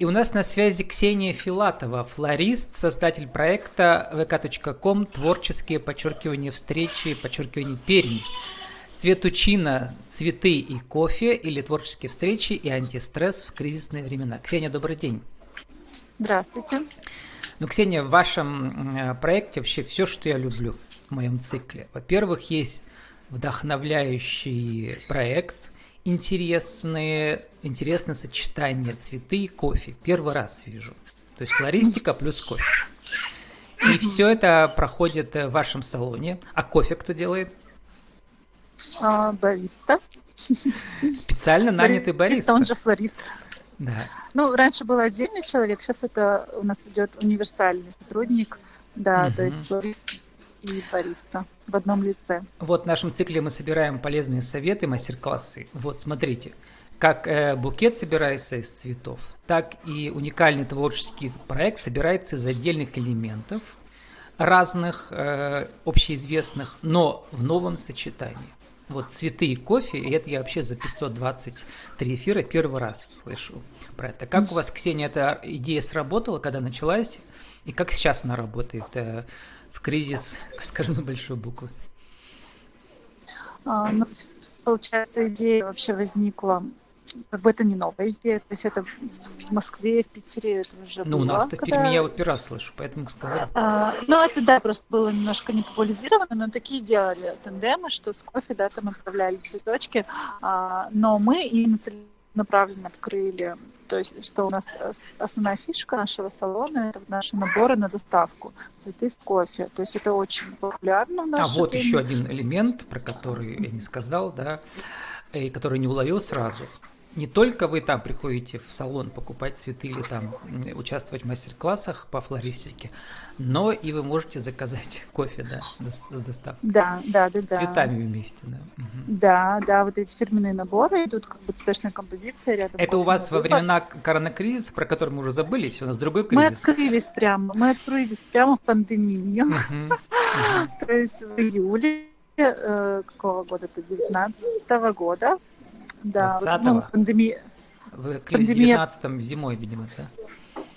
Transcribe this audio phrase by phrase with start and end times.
[0.00, 7.76] И у нас на связи Ксения Филатова, флорист, создатель проекта vk.com «Творческие подчеркивания встречи, подчеркивания
[7.76, 8.22] Перми».
[8.96, 14.38] Цветучина, цветы и кофе или творческие встречи и антистресс в кризисные времена.
[14.38, 15.20] Ксения, добрый день.
[16.18, 16.80] Здравствуйте.
[17.58, 20.76] Ну, Ксения, в вашем э, проекте вообще все, что я люблю
[21.10, 21.88] в моем цикле.
[21.92, 22.80] Во-первых, есть
[23.28, 25.56] вдохновляющий проект–
[26.10, 29.94] интересные, интересное сочетание цветы и кофе.
[30.02, 30.94] Первый раз вижу.
[31.36, 32.64] То есть флористика плюс кофе.
[33.94, 36.38] И все это проходит в вашем салоне.
[36.54, 37.52] А кофе кто делает?
[39.00, 39.98] А, бариста.
[40.36, 42.52] Специально нанятый бариста.
[42.52, 43.14] Он же флорист.
[43.78, 43.96] Да.
[44.34, 48.58] Ну, раньше был отдельный человек, сейчас это у нас идет универсальный сотрудник.
[48.94, 49.36] Да, угу.
[49.36, 50.00] то есть флорист
[50.62, 52.42] и бариста в одном лице.
[52.58, 55.68] Вот в нашем цикле мы собираем полезные советы, мастер-классы.
[55.72, 56.52] Вот смотрите,
[56.98, 63.62] как э, букет собирается из цветов, так и уникальный творческий проект собирается из отдельных элементов,
[64.36, 68.38] разных, э, общеизвестных, но в новом сочетании.
[68.88, 73.62] Вот цветы и кофе, и это я вообще за 523 эфира первый раз слышу
[73.96, 74.26] про это.
[74.26, 77.18] Как у вас, Ксения, эта идея сработала, когда началась,
[77.64, 78.84] и как сейчас она работает?
[79.80, 81.68] В кризис, скажем на большую букву?
[83.64, 84.06] А, ну,
[84.62, 86.62] получается, идея вообще возникла
[87.30, 91.04] как бы это не новая идея, то есть это в Москве, в Питере это уже
[91.04, 91.76] Ну, было, у нас-то когда...
[91.76, 93.48] в Перми я вот первый раз слышу, поэтому сказала.
[93.54, 98.22] А, ну, это, да, просто было немножко не популяризировано, но такие делали тандемы, что с
[98.22, 100.04] кофе, да, там отправляли цветочки,
[100.40, 101.78] а, но мы именно
[102.34, 103.56] направленно открыли.
[103.88, 104.66] То есть, что у нас
[105.18, 108.52] основная фишка нашего салона это наши наборы на доставку.
[108.78, 109.68] Цветы с кофе.
[109.74, 113.80] То есть это очень популярно в А вот еще один элемент, про который я не
[113.80, 114.60] сказал, да,
[115.32, 116.64] и который не уловил сразу
[117.16, 120.32] не только вы там приходите в салон покупать цветы или там
[120.74, 122.90] участвовать в мастер-классах по флористике,
[123.38, 126.70] но и вы можете заказать кофе, да, с доставкой.
[126.70, 127.40] Да, да, да.
[127.40, 127.58] С да.
[127.58, 128.58] цветами вместе, да.
[128.76, 128.86] Угу.
[129.06, 132.80] Да, да, вот эти фирменные наборы идут как бы цветочная композиция рядом.
[132.80, 136.24] Это у вас во времена коронакризиса, про который мы уже забыли, все, у нас другой
[136.24, 136.44] кризис.
[136.44, 139.46] Мы открылись прямо, мы открылись прямо в пандемию.
[140.80, 142.06] То есть в июле
[142.36, 145.38] э, какого года это, 19 года,
[146.02, 147.42] да, 20 ну, пандемия.
[147.92, 148.76] В пандемия...
[148.76, 150.06] 19 зимой, видимо, да?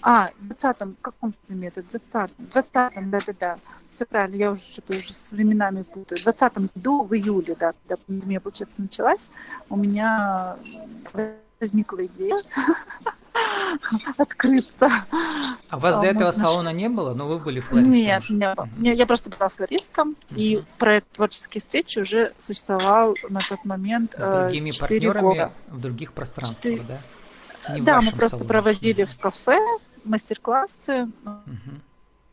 [0.01, 1.81] А, в 20-м, каком пандемии это?
[1.81, 3.57] В 20-м, 20-м, да-да-да.
[3.91, 6.19] Все правильно, я уже что-то уже с временами путаю.
[6.19, 9.29] В 20 году, в июле, да, когда пандемия, получается, началась,
[9.69, 10.57] у меня
[11.59, 12.35] возникла идея
[14.17, 14.89] открыться.
[15.69, 17.93] А вас до этого салона не было, но вы были флористом?
[17.93, 18.69] Нет, не было.
[18.77, 24.43] Нет, я просто была флористом, и проект «Творческие встречи» уже существовал на тот момент С
[24.43, 25.51] другими партнерами года.
[25.67, 26.83] в других пространствах, 4...
[26.83, 27.73] да?
[27.73, 28.47] Не да, мы просто салоне.
[28.47, 29.57] проводили в кафе
[30.03, 31.07] мастер-классы.
[31.23, 31.81] Угу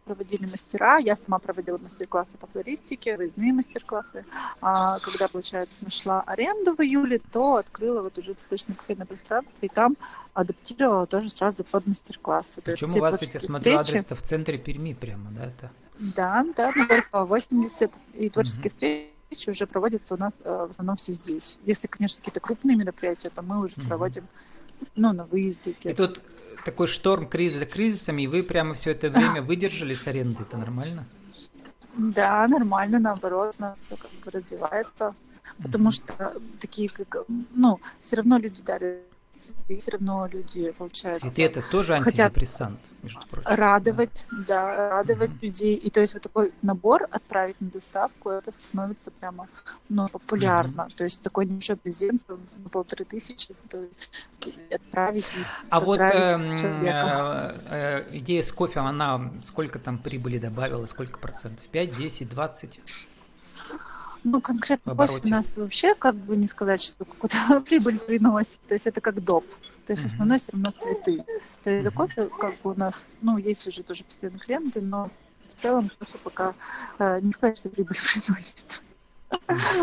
[0.05, 4.25] проводили мастера, я сама проводила мастер-классы по флористике, выездные мастер-классы.
[4.61, 9.69] А когда, получается, нашла аренду в июле, то открыла вот уже цветочное кафейное пространство, и
[9.69, 9.97] там
[10.34, 12.61] адаптировала тоже сразу под мастер-классы.
[12.62, 15.47] Причем у вас, ведь, я смотрю, адрес в центре Перми прямо, да?
[15.47, 15.71] Это...
[15.99, 16.72] Да, да,
[17.12, 18.71] на 80, и творческие угу.
[18.71, 21.61] встречи уже проводятся у нас э, в основном все здесь.
[21.67, 23.87] Если, конечно, какие-то крупные мероприятия, то мы уже угу.
[23.87, 24.27] проводим
[24.94, 25.74] ну, на выезде.
[25.82, 26.20] И тут
[26.64, 30.56] такой шторм кризис за кризисом, и вы прямо все это время выдержали с аренды, это
[30.56, 31.06] нормально?
[31.96, 35.14] Да, нормально, наоборот, у нас все как бы развивается.
[35.62, 37.24] Потому что такие, как,
[37.54, 39.00] ну, все равно люди дарят
[39.40, 41.20] цветы, все равно люди, получается...
[41.20, 43.48] Цветы это тоже антидепрессант, между прочим.
[43.48, 45.46] Радовать, да, да радовать mm-hmm.
[45.46, 45.74] людей.
[45.74, 49.48] И то есть вот такой набор отправить на доставку, это становится прямо,
[49.88, 50.82] ну, популярно.
[50.82, 50.96] Mm-hmm.
[50.96, 53.84] То есть такой небольшой презент на полторы тысячи, то
[54.70, 55.30] отправить
[55.68, 61.64] А вот э, э, э, идея с кофе, она сколько там прибыли добавила, сколько процентов?
[61.66, 62.80] 5, 10, 20?
[64.25, 68.60] Ну, конкретно кофе у нас вообще, как бы не сказать, что какую-то прибыль приносит.
[68.69, 69.44] То есть это как доп.
[69.86, 71.25] То есть основной все равно цветы.
[71.62, 75.11] То есть за кофе как бы у нас, ну, есть уже тоже постоянные клиенты, но
[75.43, 76.55] в целом кофе пока
[76.99, 78.82] э, не сказать, что прибыль приносит.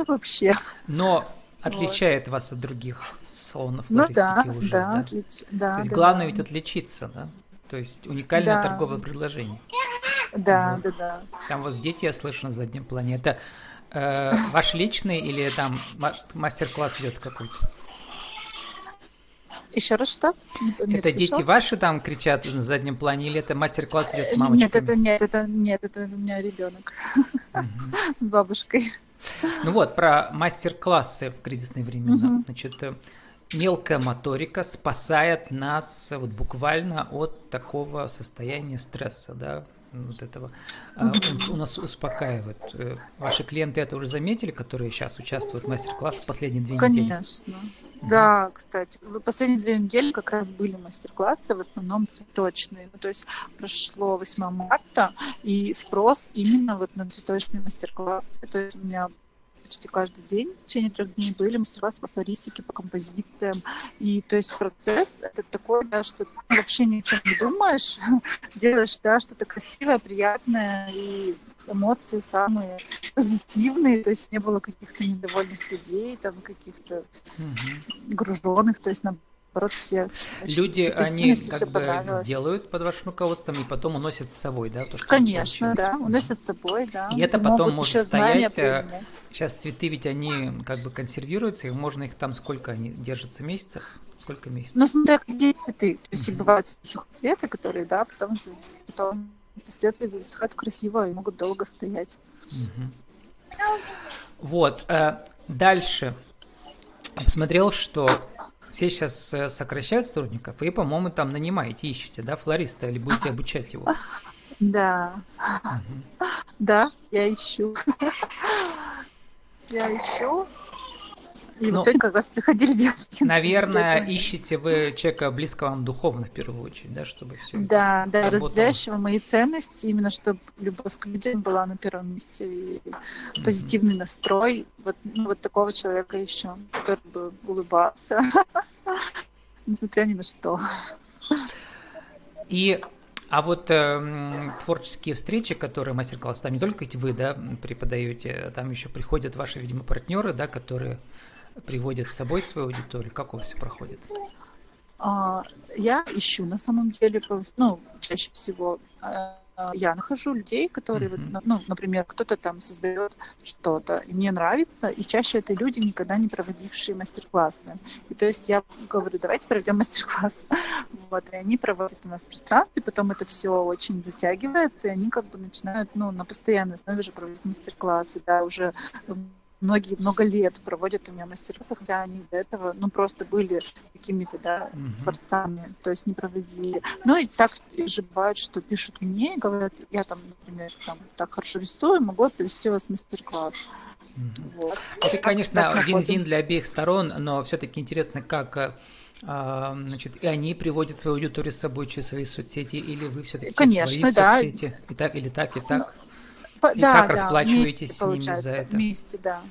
[0.08, 0.54] Вообще.
[0.88, 1.26] Но
[1.62, 5.00] отличает вас от других салонов ну, да, уже, да, да?
[5.00, 5.26] Отлич...
[5.52, 5.74] да.
[5.76, 7.28] То есть главное ведь отличиться, да?
[7.70, 9.60] То есть уникальное торговое предложение.
[10.36, 11.22] Да, да, да.
[11.50, 13.16] Там у вас дети, я слышу, на заднем плане.
[13.16, 13.38] Это
[13.92, 15.80] Э, ваш личный или там
[16.34, 17.56] мастер-класс идет какой-то?
[19.74, 20.34] Еще раз что?
[20.86, 24.60] Не, это дети ваши там кричат на заднем плане или это мастер-класс идет с мамочкой?
[24.60, 26.94] Нет, это нет, это нет, это у меня ребенок
[27.54, 28.92] с бабушкой.
[29.64, 32.44] Ну вот про мастер-классы в кризисные времена.
[32.46, 32.94] Значит, э,
[33.54, 39.64] мелкая моторика спасает нас вот буквально от такого состояния стресса, да,
[40.06, 40.52] вот этого
[40.96, 41.12] а,
[41.50, 42.58] у нас успокаивает.
[42.74, 47.02] Э, ваши клиенты это уже заметили, которые сейчас участвуют в мастер-классах последние две Конечно.
[47.02, 47.10] недели?
[47.10, 47.56] Конечно.
[48.02, 52.90] Да, кстати, в последние две недели как раз были мастер-классы, в основном цветочные.
[52.94, 53.26] Ну, то есть
[53.58, 55.14] прошло 8 марта,
[55.44, 58.46] и спрос именно вот на цветочные мастер-классы.
[58.48, 59.10] То есть у меня
[59.68, 63.56] почти каждый день в течение трех дней были мастер-классы по флористике, по композициям.
[64.00, 67.98] И то есть процесс это такой, да, что ты вообще ни о чем не думаешь,
[68.56, 71.36] делаешь, да, что-то красивое, приятное, и
[71.68, 72.78] эмоции самые
[73.14, 77.04] позитивные, то есть не было каких-то недовольных людей, там каких-то
[77.38, 78.06] угу.
[78.08, 79.18] груженных, то есть на
[79.58, 80.10] наоборот, все
[80.44, 84.86] Люди, они как бы сделают под вашим руководством и потом уносят с собой, да?
[84.86, 87.10] То, что Конечно, да, уносят с собой, да.
[87.16, 88.54] И это потом может стоять.
[89.32, 93.44] Сейчас э, цветы ведь они как бы консервируются, и можно их там сколько они держатся
[93.44, 93.84] месяцев?
[94.22, 94.76] Сколько месяцев?
[94.76, 95.96] Ну, смотря какие цветы.
[95.96, 96.36] То есть mm-hmm.
[96.36, 96.68] бывают
[97.12, 98.36] цветы, которые, да, потом,
[98.88, 99.32] потом
[99.62, 102.18] впоследствии зависают красиво и могут долго стоять.
[102.52, 103.80] Mm-hmm.
[104.40, 104.86] Вот.
[104.90, 106.14] Э, дальше.
[107.16, 108.10] Посмотрел, что
[108.78, 113.74] все сейчас э, сокращают сотрудников, и, по-моему, там нанимаете, ищете, да, флориста, или будете обучать
[113.74, 113.88] его?
[114.60, 115.14] Да.
[116.58, 117.76] Да, я ищу.
[119.70, 120.48] Я ищу.
[121.60, 123.24] И ну, сегодня как раз приходили девушки.
[123.24, 128.22] Наверное, ищете вы человека близкого вам духовно в первую очередь, да, чтобы все Да, да,
[128.22, 128.50] работало.
[128.50, 133.44] разделяющего мои ценности, именно чтобы любовь к людям была на первом месте, и mm-hmm.
[133.44, 134.68] позитивный настрой.
[134.84, 138.22] Вот, ну, вот такого человека еще, который бы улыбался,
[139.66, 140.60] несмотря ни на что.
[142.50, 142.80] И
[143.30, 148.72] а вот э, творческие встречи, которые мастер-класс, там не только эти вы, да, преподаете, там
[148.72, 151.00] еще приходят ваши, видимо, партнеры, да, которые
[151.66, 153.12] приводят с собой свою аудиторию?
[153.12, 154.00] Как у вас все проходит?
[155.00, 155.44] А,
[155.76, 157.22] я ищу на самом деле,
[157.56, 159.36] ну, чаще всего э,
[159.74, 161.42] я нахожу людей, которые, mm-hmm.
[161.44, 166.28] ну, например, кто-то там создает что-то, и мне нравится, и чаще это люди, никогда не
[166.28, 167.78] проводившие мастер-классы.
[168.10, 170.34] И то есть я говорю, давайте проведем мастер-класс.
[171.10, 175.10] Вот, и они проводят у нас в пространстве, потом это все очень затягивается, и они
[175.10, 178.74] как бы начинают, ну, на постоянной основе же проводить мастер-классы, да, уже
[179.62, 183.60] многие много лет проводят у меня мастер-классы, хотя они до этого, ну, просто были
[183.94, 185.02] какими-то, да, mm-hmm.
[185.02, 186.82] творцами, то есть не проводили.
[187.06, 191.34] Ну, и так же бывает, что пишут мне и говорят, я там, например, там так
[191.34, 193.54] хорошо рисую, могу привести вас мастер-класс.
[194.16, 194.62] Mm-hmm.
[194.62, 194.80] Вот.
[195.04, 198.74] Это, конечно, вин-вин для обеих сторон, но все-таки интересно, как э,
[199.24, 203.54] а, значит, и они приводят свою аудиторию с собой через свои соцсети, или вы все-таки
[203.54, 204.36] Конечно, свои да.
[204.36, 204.78] соцсети?
[204.90, 205.96] И так, или так, и так?
[206.62, 208.76] Ну, и да, как да, расплачиваетесь вместе, с ними за это?
[208.76, 209.42] Вместе, да.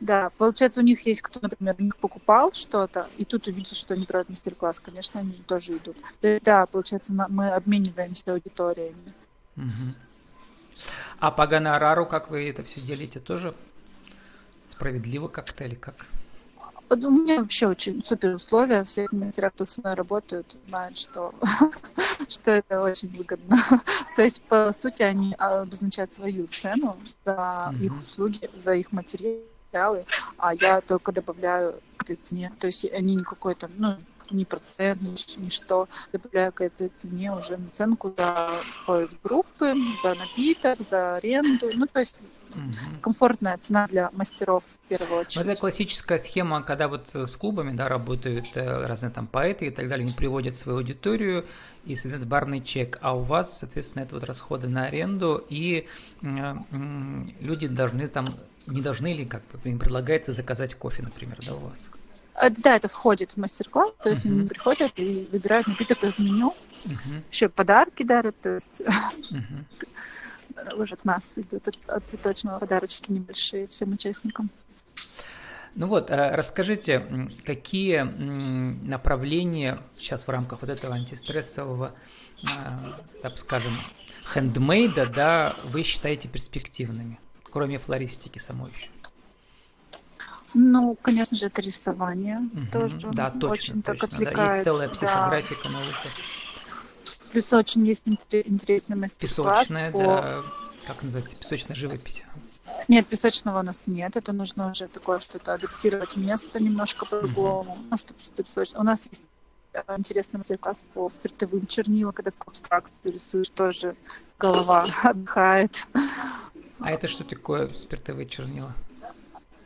[0.00, 3.94] Да, получается, у них есть кто, например, у них покупал что-то, и тут увидел, что
[3.94, 5.96] они проводят мастер-класс, конечно, они тоже идут.
[6.42, 9.14] Да, получается, мы обмениваемся аудиториями.
[9.56, 9.94] Угу.
[11.20, 13.54] А по гонорару, как вы это все делите, тоже
[14.72, 15.94] справедливо как-то или как?
[16.92, 18.84] У меня вообще очень супер условия.
[18.84, 21.32] Все мастера, кто со мной работают, знают, что,
[22.28, 23.56] что это очень выгодно.
[24.16, 30.04] То есть, по сути, они обозначают свою цену за их услуги, за их материалы,
[30.36, 32.52] а я только добавляю к этой цене.
[32.58, 33.96] То есть они не какой-то, ну,
[34.30, 38.50] ни процент, ни, ни что, добавляю к этой цене уже наценку за
[39.22, 41.68] группы, за напиток, за аренду.
[41.74, 42.16] Ну, то есть
[42.56, 43.00] Угу.
[43.00, 45.46] Комфортная цена для мастеров в первую очередь.
[45.46, 49.88] Это классическая схема, когда вот с клубами да, работают э, разные там поэты и так
[49.88, 51.46] далее, они приводят свою аудиторию
[51.84, 55.88] и соответственно барный чек, а у вас, соответственно, это вот расходы на аренду, и
[56.22, 56.54] э,
[57.40, 58.26] люди должны там,
[58.66, 61.78] не должны ли, как им предлагается заказать кофе, например, да, у вас?
[62.34, 64.30] Э, да, это входит в мастер-класс, то есть uh-huh.
[64.30, 67.22] они приходят и выбирают напиток из меню, uh-huh.
[67.30, 70.74] еще подарки дарят, то есть uh-huh.
[70.76, 74.50] уже к нас идут от, от цветочного подарочки небольшие всем участникам.
[75.74, 81.94] Ну вот, э, расскажите, какие направления сейчас в рамках вот этого антистрессового,
[82.42, 82.46] э,
[83.22, 83.72] так скажем,
[84.32, 87.18] хендмейда, да, вы считаете перспективными,
[87.50, 88.72] кроме флористики самой?
[90.54, 94.36] Ну, конечно же, это рисование угу, тоже да, точно, очень точно, так отвлекает.
[94.36, 94.54] Да.
[94.54, 95.70] Есть целая психографика да.
[95.70, 96.08] наука.
[97.32, 99.60] Плюс очень есть интересный мастер-класс.
[99.60, 99.98] Песочная, по...
[99.98, 100.42] да,
[100.86, 102.24] как называется, песочная живопись.
[102.88, 104.16] Нет, песочного у нас нет.
[104.16, 107.74] Это нужно уже такое что-то адаптировать место немножко по-другому.
[107.74, 107.86] Mm-hmm.
[107.90, 108.80] Ну, чтобы что-то песочное.
[108.80, 109.22] У нас есть
[109.72, 113.96] э, интересный мастер-класс по спиртовым чернилам, когда абстракцию рисуешь, тоже
[114.38, 115.72] голова отдыхает.
[116.80, 118.74] А это что такое спиртовые чернила?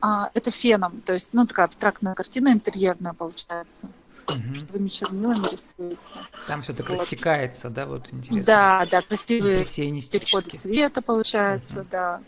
[0.00, 3.88] А, это феном, то есть, ну, такая абстрактная картина интерьерная получается.
[4.28, 4.54] Угу.
[4.54, 5.98] Живыми чернилами рисуется.
[6.46, 7.00] Там все так вот.
[7.00, 8.44] растекается, да, вот интересно.
[8.44, 11.88] Да, да, красивые переходы цвета получается, угу.
[11.90, 12.20] да.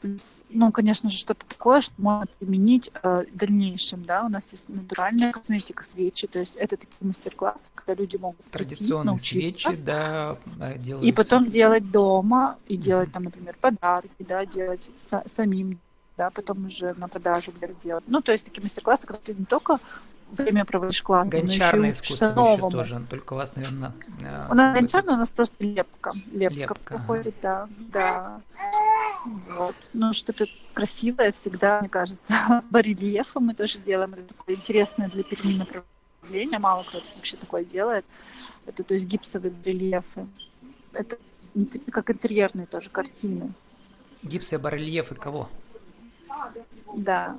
[0.00, 4.50] Плюс, ну, конечно же, что-то такое, что можно применить э, в дальнейшем, да, у нас
[4.52, 9.76] есть натуральная косметика, свечи, то есть это такие мастер-классы, когда люди могут Традиционные прийти, свечи,
[9.76, 10.38] да,
[10.78, 11.04] делать.
[11.04, 15.78] И потом делать дома, и делать там, например, подарки, да, делать са- самим,
[16.16, 18.04] да, потом уже на продажу где-то делать.
[18.06, 19.78] Ну, то есть такие мастер-классы, когда ты не только
[20.30, 21.30] время проводишь классно.
[21.30, 23.92] Гончарное искусство еще тоже, только у вас, наверное...
[24.20, 26.12] Э, у нас гончарное, у нас просто лепка.
[26.32, 27.20] Лепка, лепка ага.
[27.42, 27.68] да.
[27.92, 28.40] да.
[29.24, 29.74] Вот.
[29.92, 32.62] Ну, что-то красивое всегда, мне кажется.
[32.70, 34.14] Барельефы мы тоже делаем.
[34.14, 36.58] Это такое интересное для Перми направление.
[36.58, 38.04] Мало кто вообще такое делает.
[38.66, 40.26] Это, то есть, гипсовые барельефы.
[40.92, 41.16] Это
[41.90, 43.52] как интерьерные тоже картины.
[44.22, 45.48] Гипсы, барельефы кого?
[46.96, 47.36] Да.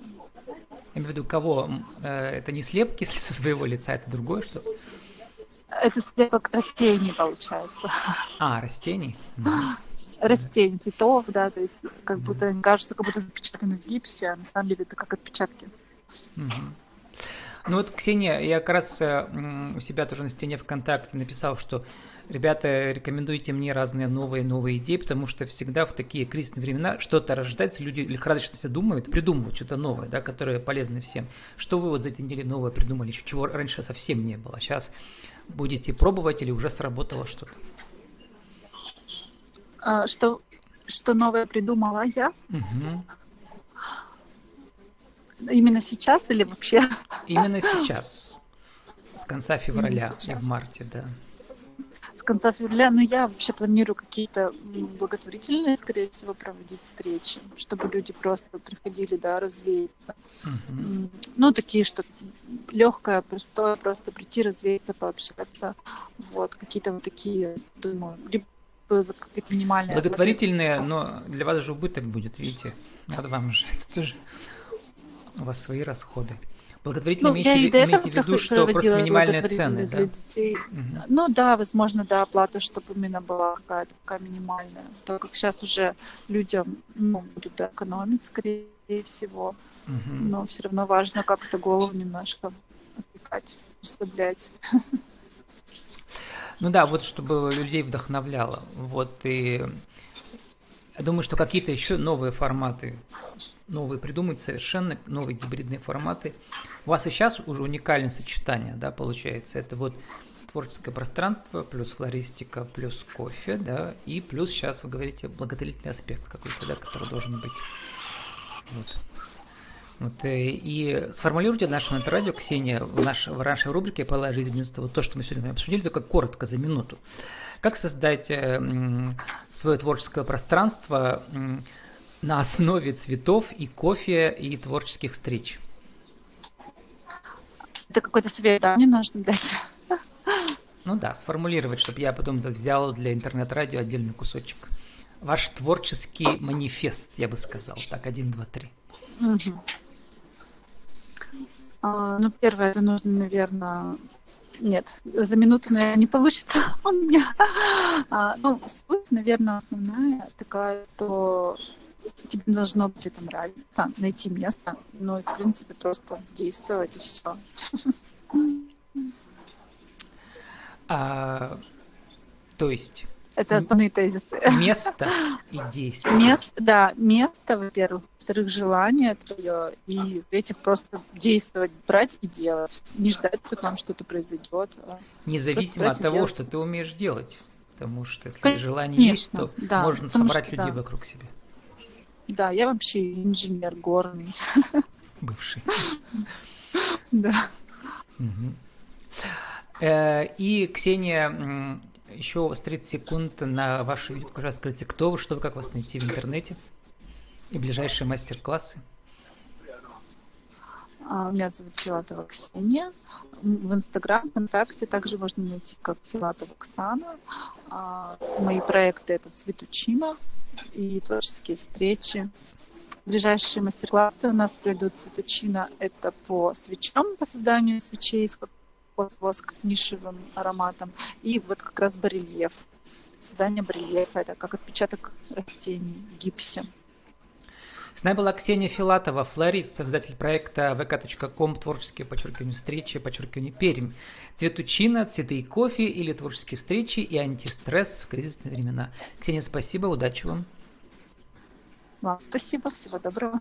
[0.94, 1.70] Я имею в виду, кого?
[2.02, 4.62] Э, это не слепки со своего лица, это другое что?
[5.70, 7.90] Это слепок растений, получается.
[8.40, 9.18] А, растений?
[10.22, 14.36] Растений, цветов, да, то есть как будто они кажутся, как будто запечатаны в гипсе, а
[14.38, 15.68] на самом деле это как отпечатки.
[17.68, 19.26] Ну вот, Ксения, я как раз э,
[19.76, 21.84] у себя тоже на стене ВКонтакте написал, что
[22.30, 27.82] ребята, рекомендуйте мне разные новые-новые идеи, потому что всегда в такие кризисные времена что-то рождается,
[27.82, 31.28] люди лихорадочно все думают, придумывают что-то новое, да, которое полезно всем.
[31.58, 34.60] Что вы вот за эти недели новое придумали, чего раньше совсем не было?
[34.60, 34.92] Сейчас
[35.48, 37.54] будете пробовать или уже сработало что-то?
[39.80, 40.42] А, что,
[40.86, 42.32] что новое придумала я?
[42.50, 43.04] Угу.
[45.40, 46.82] Именно сейчас или вообще?
[47.28, 48.38] Именно сейчас.
[49.20, 51.06] С конца февраля и в марте, да.
[52.16, 54.52] С конца февраля, ну я вообще планирую какие-то
[55.00, 60.16] благотворительные, скорее всего, проводить встречи, чтобы люди просто приходили, да, развеяться.
[60.44, 61.10] Угу.
[61.36, 62.04] Ну, такие, что
[62.72, 65.76] легкое, простое, просто прийти, развеяться, пообщаться.
[66.32, 68.46] Вот, какие-то вот такие, думаю, либо
[68.90, 69.96] за какие-то минимальные.
[69.96, 72.74] Благотворительные, но для вас же убыток будет, видите?
[73.08, 74.16] Надо вам же тоже
[75.38, 76.36] у вас свои расходы.
[76.84, 80.06] Благотворительно ну, имеете, я имеете в виду, что просто минимальные цены, да?
[80.06, 80.56] детей.
[80.56, 81.04] Угу.
[81.08, 84.86] Ну да, возможно, да, оплата, чтобы именно была какая-то такая минимальная.
[85.04, 85.96] Так как сейчас уже
[86.28, 88.68] людям ну, будут экономить, скорее
[89.04, 89.56] всего.
[89.88, 90.24] Угу.
[90.24, 92.52] Но все равно важно как-то голову немножко
[92.98, 94.52] отвлекать, расслаблять.
[96.60, 98.62] Ну да, вот чтобы людей вдохновляло.
[98.76, 99.66] Вот и
[100.98, 102.98] я думаю, что какие-то еще новые форматы,
[103.68, 106.34] новые придумать совершенно новые гибридные форматы.
[106.86, 109.60] У вас и сейчас уже уникальное сочетание, да, получается.
[109.60, 109.94] Это вот
[110.54, 116.66] творческое пространство, плюс флористика, плюс кофе, да, и плюс сейчас вы говорите благотворительный аспект какой-то,
[116.66, 117.52] да, который должен быть.
[118.72, 118.98] Вот.
[120.00, 124.92] Вот, э, и сформулируйте нашего радио, Ксения, в, наш, в нашей рубрике «Полая жизнь вот
[124.92, 126.98] то, что мы сегодня обсудили, только коротко, за минуту.
[127.62, 128.62] Как создать э,
[129.52, 131.24] свое творческое пространство
[132.22, 135.60] на основе цветов и кофе и творческих встреч?
[137.90, 139.56] Это какой-то совет, да, мне нужно дать?
[140.84, 144.68] Ну да, сформулировать, чтобы я потом взял для интернет-радио отдельный кусочек.
[145.22, 147.76] Ваш творческий манифест, я бы сказал.
[147.90, 148.70] Так, один, два, три.
[149.20, 149.60] Угу.
[151.88, 153.98] А, ну, первое, это нужно, наверное,
[154.60, 157.32] нет, за минуту, наверное, не получится у меня.
[158.10, 161.60] А, ну, суть, наверное, основная такая, что
[162.28, 167.38] тебе должно быть это нравиться, найти место, ну и, в принципе, просто действовать и все.
[170.88, 171.60] А,
[172.58, 174.42] то есть это основные тезисы.
[174.58, 175.08] Место
[175.52, 176.16] и действие.
[176.16, 178.02] Место, да, место, во-первых.
[178.26, 179.74] Во-вторых, желание твое.
[179.86, 182.82] И в-третьих, просто действовать, брать и делать.
[182.98, 184.76] Не ждать, что там что-то произойдет.
[184.88, 187.52] А Независимо от того, что ты умеешь делать.
[187.74, 190.74] Потому что если Конечно, желание есть, то да, можно собрать что, людей да.
[190.74, 191.28] вокруг себя.
[192.28, 194.34] Да, я вообще инженер горный.
[195.22, 195.62] Бывший.
[197.12, 197.32] Да.
[199.80, 201.80] Э, и Ксения
[202.14, 204.34] еще у вас 30 секунд на вашу визитку.
[204.34, 206.56] Пожалуйста, скажите, кто вы, что вы, как вас найти в интернете
[207.52, 208.80] и ближайшие мастер-классы.
[211.08, 212.92] А, меня зовут Филатова Ксения.
[213.42, 217.18] В Инстаграм, ВКонтакте также можно найти как Филатова Оксана.
[217.70, 220.18] А, мои проекты это Цветучина
[220.74, 222.30] и творческие встречи.
[223.06, 225.70] Ближайшие мастер-классы у нас пройдут Цветучина.
[225.78, 228.40] Это по свечам, по созданию свечей из
[229.20, 230.92] воск с нишевым ароматом.
[231.22, 232.54] И вот как раз барельеф.
[233.20, 236.66] Создание барельефа– это как отпечаток растений в гипсе.
[237.96, 243.94] С нами была Ксения Филатова, флорист, создатель проекта vk.com творческие подчеркивание встречи, подчеркивание Пермь.
[244.36, 248.92] Цветучина, цветы и кофе или творческие встречи и антистресс в кризисные времена.
[249.22, 250.44] Ксения, спасибо, удачи вам.
[252.02, 253.40] Вам спасибо, всего доброго.